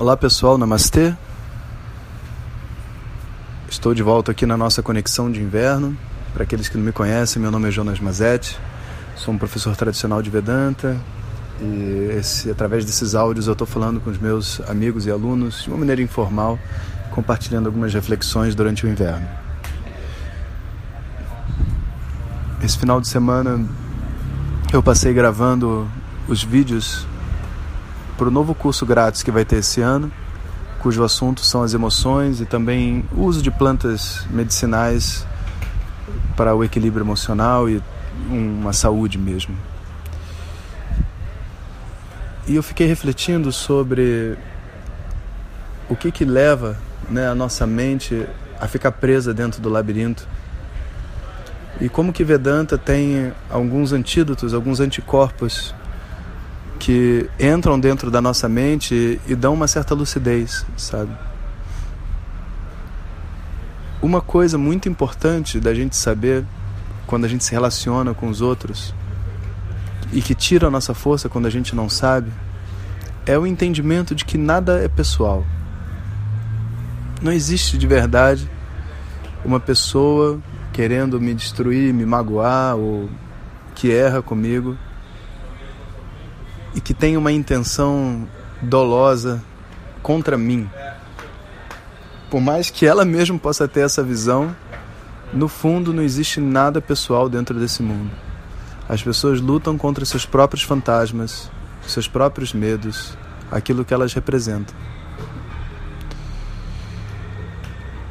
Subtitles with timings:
[0.00, 1.12] Olá pessoal, namastê.
[3.68, 5.94] Estou de volta aqui na nossa conexão de inverno.
[6.32, 8.58] Para aqueles que não me conhecem, meu nome é Jonas Mazetti,
[9.14, 10.98] sou um professor tradicional de Vedanta
[11.60, 15.68] e esse, através desses áudios eu estou falando com os meus amigos e alunos de
[15.68, 16.58] uma maneira informal,
[17.10, 19.28] compartilhando algumas reflexões durante o inverno.
[22.64, 23.62] Esse final de semana
[24.72, 25.86] eu passei gravando
[26.26, 27.06] os vídeos
[28.20, 30.12] para o novo curso grátis que vai ter esse ano,
[30.78, 35.26] cujo assunto são as emoções e também o uso de plantas medicinais
[36.36, 37.82] para o equilíbrio emocional e
[38.28, 39.56] uma saúde mesmo.
[42.46, 44.36] E eu fiquei refletindo sobre
[45.88, 46.76] o que que leva
[47.08, 48.26] né, a nossa mente
[48.60, 50.28] a ficar presa dentro do labirinto
[51.80, 55.74] e como que Vedanta tem alguns antídotos, alguns anticorpos
[56.80, 61.12] que entram dentro da nossa mente e dão uma certa lucidez, sabe?
[64.00, 66.42] Uma coisa muito importante da gente saber
[67.06, 68.94] quando a gente se relaciona com os outros
[70.10, 72.32] e que tira a nossa força quando a gente não sabe
[73.26, 75.44] é o entendimento de que nada é pessoal.
[77.20, 78.50] Não existe de verdade
[79.44, 80.40] uma pessoa
[80.72, 83.10] querendo me destruir, me magoar ou
[83.74, 84.78] que erra comigo
[86.74, 88.28] e que tem uma intenção
[88.62, 89.42] dolosa
[90.02, 90.68] contra mim.
[92.30, 94.54] Por mais que ela mesma possa ter essa visão,
[95.32, 98.10] no fundo não existe nada pessoal dentro desse mundo.
[98.88, 101.50] As pessoas lutam contra seus próprios fantasmas,
[101.86, 103.16] seus próprios medos,
[103.50, 104.74] aquilo que elas representam.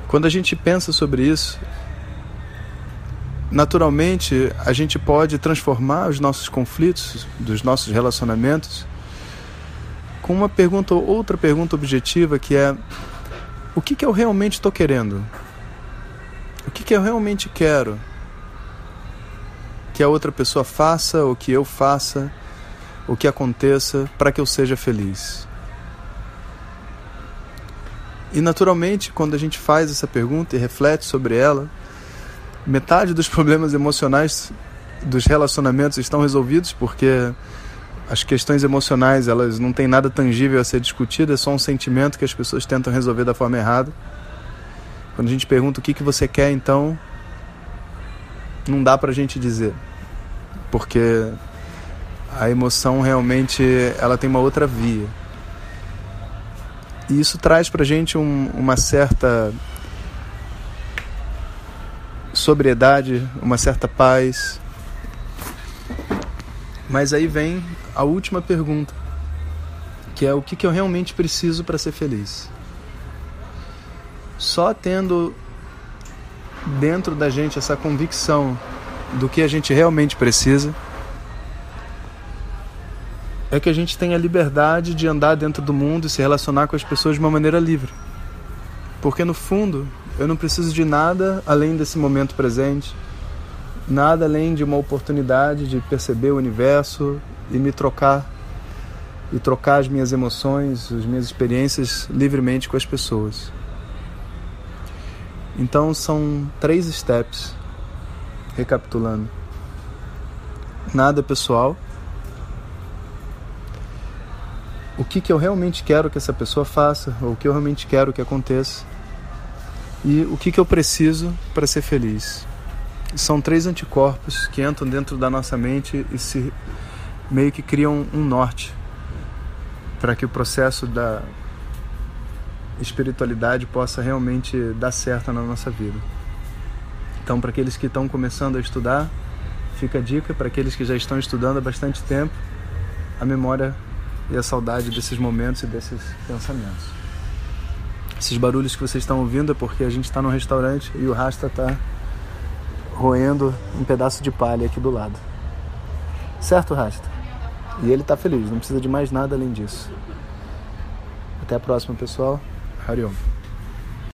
[0.07, 1.59] Quando a gente pensa sobre isso,
[3.51, 8.85] naturalmente a gente pode transformar os nossos conflitos, dos nossos relacionamentos,
[10.21, 12.75] com uma pergunta, outra pergunta objetiva que é:
[13.75, 15.25] o que, que eu realmente estou querendo?
[16.67, 17.99] O que, que eu realmente quero?
[19.93, 22.31] Que a outra pessoa faça, ou que eu faça,
[23.07, 25.47] o que aconteça para que eu seja feliz.
[28.31, 31.67] E naturalmente, quando a gente faz essa pergunta e reflete sobre ela,
[32.69, 34.51] metade dos problemas emocionais
[35.03, 37.33] dos relacionamentos estão resolvidos porque
[38.09, 42.17] as questões emocionais elas não têm nada tangível a ser discutido, é só um sentimento
[42.17, 43.91] que as pessoas tentam resolver da forma errada.
[45.15, 46.97] Quando a gente pergunta o que, que você quer, então
[48.67, 49.73] não dá pra gente dizer,
[50.71, 51.31] porque
[52.39, 53.63] a emoção realmente
[53.99, 55.07] ela tem uma outra via.
[57.09, 59.51] E isso traz pra gente um, uma certa
[62.33, 64.59] sobriedade, uma certa paz.
[66.89, 67.63] Mas aí vem
[67.95, 68.93] a última pergunta,
[70.15, 72.49] que é o que, que eu realmente preciso para ser feliz.
[74.37, 75.35] Só tendo
[76.79, 78.57] dentro da gente essa convicção
[79.13, 80.73] do que a gente realmente precisa,
[83.51, 86.67] é que a gente tem a liberdade de andar dentro do mundo e se relacionar
[86.67, 87.91] com as pessoas de uma maneira livre.
[89.01, 89.87] Porque no fundo,
[90.19, 92.93] eu não preciso de nada além desse momento presente,
[93.87, 98.29] nada além de uma oportunidade de perceber o universo e me trocar
[99.31, 103.49] e trocar as minhas emoções, as minhas experiências livremente com as pessoas.
[105.57, 107.55] Então são três steps,
[108.57, 109.29] recapitulando.
[110.93, 111.77] Nada pessoal.
[114.97, 117.87] O que, que eu realmente quero que essa pessoa faça, ou o que eu realmente
[117.87, 118.83] quero que aconteça
[120.03, 122.45] e o que, que eu preciso para ser feliz.
[123.15, 126.53] São três anticorpos que entram dentro da nossa mente e se
[127.29, 128.73] meio que criam um norte
[129.99, 131.21] para que o processo da
[132.79, 135.99] espiritualidade possa realmente dar certo na nossa vida.
[137.23, 139.09] Então, para aqueles que estão começando a estudar,
[139.77, 142.33] fica a dica para aqueles que já estão estudando há bastante tempo,
[143.19, 143.75] a memória
[144.31, 146.98] e a saudade desses momentos e desses pensamentos.
[148.19, 151.13] Esses barulhos que vocês estão ouvindo é porque a gente está num restaurante e o
[151.13, 151.77] Rasta está
[152.93, 155.17] roendo um pedaço de palha aqui do lado.
[156.41, 157.07] Certo, Rasta?
[157.81, 159.89] E ele está feliz, não precisa de mais nada além disso.
[161.41, 162.41] Até a próxima, pessoal.
[162.85, 163.13] Hariom.